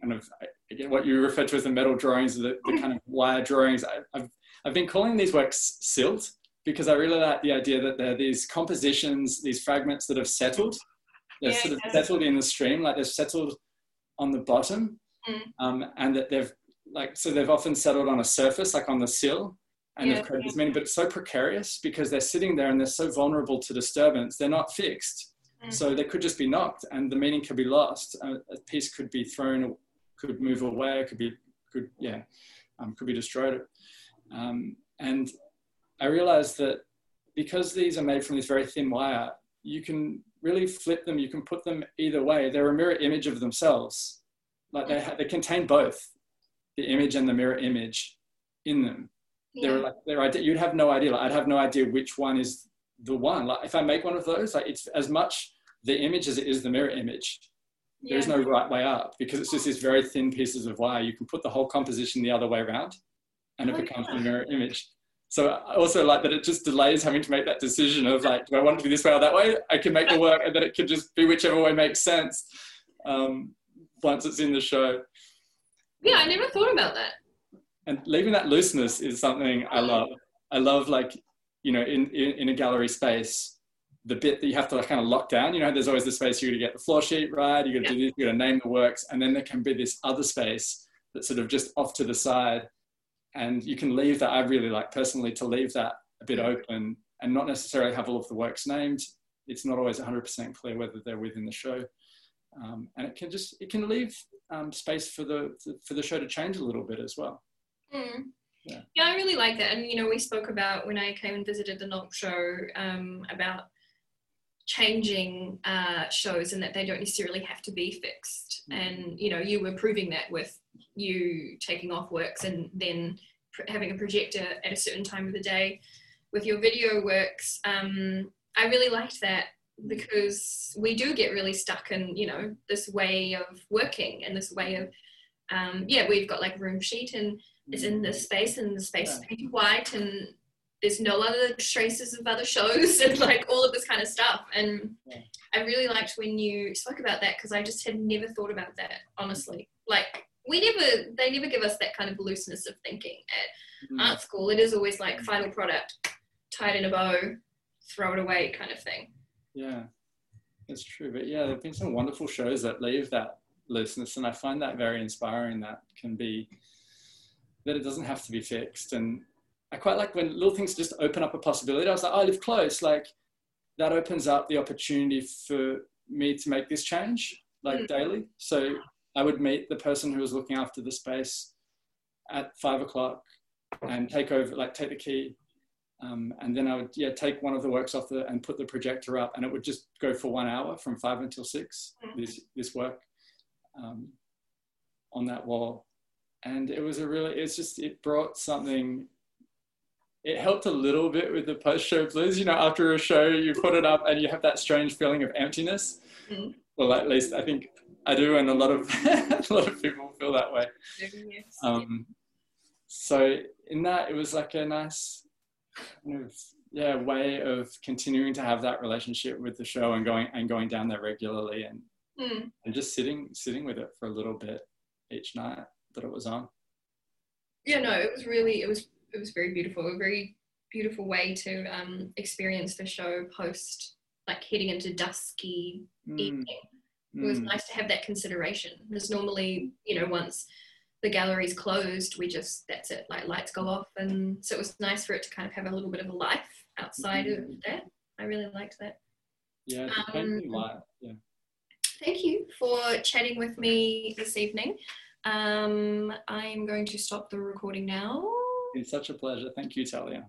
[0.02, 0.28] kind of
[0.72, 3.84] again what you refer to as the metal drawings, the, the kind of wire drawings.
[3.84, 4.30] I, I've
[4.66, 6.32] I've been calling these works silt
[6.66, 10.78] because I really like the idea that they're these compositions, these fragments that have settled.
[11.42, 13.54] They're yeah, sort of settled in the stream, like they've settled
[14.18, 15.40] on the bottom, mm.
[15.60, 16.52] um, and that they've
[16.94, 19.58] like so they've often settled on a surface like on the sill
[19.98, 20.16] and yeah.
[20.16, 23.12] they've created this many but it's so precarious because they're sitting there and they're so
[23.12, 25.34] vulnerable to disturbance they're not fixed.
[25.66, 25.74] Mm.
[25.74, 28.16] so they could just be knocked and the meaning could be lost.
[28.22, 29.76] A, a piece could be thrown
[30.16, 31.32] could move away could be
[31.72, 32.22] could yeah
[32.80, 33.62] um, could be destroyed.
[34.32, 35.30] Um, and
[36.00, 36.80] i realized that
[37.36, 39.32] because these are made from this very thin wire
[39.64, 42.50] you can really flip them you can put them either way.
[42.50, 44.22] They're a mirror image of themselves.
[44.72, 46.00] Like they, they contain both
[46.78, 48.18] the image and the mirror image
[48.66, 49.10] in them.
[49.54, 49.70] Yeah.
[49.70, 51.12] They're like they're you'd have no idea.
[51.12, 52.68] Like, I'd have no idea which one is
[53.04, 53.46] the one.
[53.48, 56.48] Like if I make one of those, like it's as much the image as it
[56.48, 57.40] is the mirror image.
[58.02, 58.16] Yeah.
[58.16, 61.02] There's no right way up because it's just these very thin pieces of wire.
[61.02, 62.96] You can put the whole composition the other way around,
[63.58, 64.18] and it oh, becomes yeah.
[64.18, 64.88] the mirror image.
[65.30, 68.46] So I also like that it just delays having to make that decision of like,
[68.46, 69.58] do I want it to be this way or that way?
[69.70, 72.46] I can make the work, and then it can just be whichever way makes sense
[73.06, 73.52] um,
[74.04, 75.02] once it's in the show.
[76.02, 77.14] Yeah, I never thought about that.
[77.88, 80.10] And leaving that looseness is something I love.
[80.52, 81.18] I love like,
[81.64, 83.58] you know, in, in, in a gallery space,
[84.06, 86.06] the bit that you have to like kind of lock down, you know, there's always
[86.06, 88.00] the space you got to get the floor sheet right, you got to yeah.
[88.00, 90.24] do this, you got to name the works, and then there can be this other
[90.24, 92.68] space that's sort of just off to the side.
[93.36, 96.96] And you can leave that, I really like personally to leave that a bit open
[97.22, 99.02] and not necessarily have all of the works named.
[99.48, 101.84] It's not always 100% clear whether they're within the show.
[102.64, 104.16] Um, and it can just, it can leave
[104.50, 105.56] um, space for the
[105.86, 107.44] for the show to change a little bit as well.
[107.94, 108.26] Mm.
[108.66, 108.82] Yeah.
[108.96, 109.74] yeah, I really like that.
[109.74, 113.22] And you know, we spoke about when I came and visited the Knock show um,
[113.32, 113.64] about
[114.66, 118.64] changing uh, shows and that they don't necessarily have to be fixed.
[118.70, 118.76] Mm.
[118.76, 120.58] And you know, you were proving that with
[120.96, 123.18] you taking off works and then
[123.54, 125.80] pr- having a projector at a certain time of the day
[126.34, 127.60] with your video works.
[127.64, 129.46] Um, I really liked that
[129.86, 134.52] because we do get really stuck in you know this way of working and this
[134.52, 134.90] way of
[135.52, 139.14] um, yeah we've got like room sheet and it's in this space and the space
[139.14, 140.30] is painted white and
[140.82, 144.42] there's no other traces of other shows and like all of this kind of stuff.
[144.54, 145.22] And yeah.
[145.54, 148.76] i really liked when you spoke about that because i just had never thought about
[148.78, 149.70] that honestly.
[149.88, 154.02] Like we never they never give us that kind of looseness of thinking at mm.
[154.02, 154.50] art school.
[154.50, 155.96] It is always like final product
[156.52, 157.16] tied in a bow
[157.90, 159.08] throw it away kind of thing
[159.58, 159.84] yeah,
[160.70, 161.12] it's true.
[161.12, 163.40] But yeah, there have been some wonderful shows that leave that
[163.70, 165.60] looseness, and I find that very inspiring.
[165.62, 166.48] That can be
[167.66, 169.22] that it doesn't have to be fixed, and
[169.72, 171.90] I quite like when little things just open up a possibility.
[171.90, 173.08] I was like, oh, I live close, like
[173.80, 177.88] that opens up the opportunity for me to make this change, like mm.
[177.88, 178.26] daily.
[178.38, 178.76] So
[179.16, 181.54] I would meet the person who was looking after the space
[182.30, 183.24] at five o'clock
[183.82, 185.36] and take over, like take the key
[186.02, 188.58] Um, and then I would yeah take one of the works off the and put
[188.58, 191.94] the projector up, and it would just go for one hour from five until 6
[192.06, 192.20] Mm-hmm.
[192.20, 193.02] This this work
[193.78, 194.10] um,
[195.14, 195.86] on that wall,
[196.44, 199.08] and it was a really it's just it brought something.
[200.24, 202.38] It helped a little bit with the post-show blues.
[202.38, 205.24] You know, after a show, you put it up and you have that strange feeling
[205.24, 206.02] of emptiness.
[206.30, 206.54] Mm.
[206.76, 207.70] Well, at least I think
[208.06, 210.66] I do, and a lot of a lot of people feel that way.
[211.64, 212.06] Um,
[212.88, 213.38] so
[213.68, 215.27] in that, it was like a nice
[216.04, 216.34] kind of
[216.72, 220.68] yeah way of continuing to have that relationship with the show and going and going
[220.68, 221.82] down there regularly and
[222.20, 222.52] Mm.
[222.66, 224.62] and just sitting sitting with it for a little bit
[225.12, 225.60] each night
[225.94, 226.50] that it was on.
[227.68, 229.86] yeah no it was really it was it was very beautiful.
[229.88, 230.36] A very
[230.72, 233.98] beautiful way to um, experience the show post
[234.28, 236.62] like heading into dusky Mm, evening.
[237.16, 238.72] It was mm, nice to have that consideration.
[238.90, 240.48] Because normally you know once
[241.04, 244.76] the gallery's closed we just that's it like lights go off and so it was
[244.80, 247.46] nice for it to kind of have a little bit of a life outside of
[247.66, 247.84] that
[248.20, 249.00] i really liked that
[249.66, 250.42] yeah, um.
[251.02, 251.12] Yeah,
[252.02, 254.78] thank you for chatting with me this evening
[255.26, 258.24] um, i'm going to stop the recording now
[258.78, 259.50] it's such a pleasure.
[259.56, 260.28] Thank you, Talia.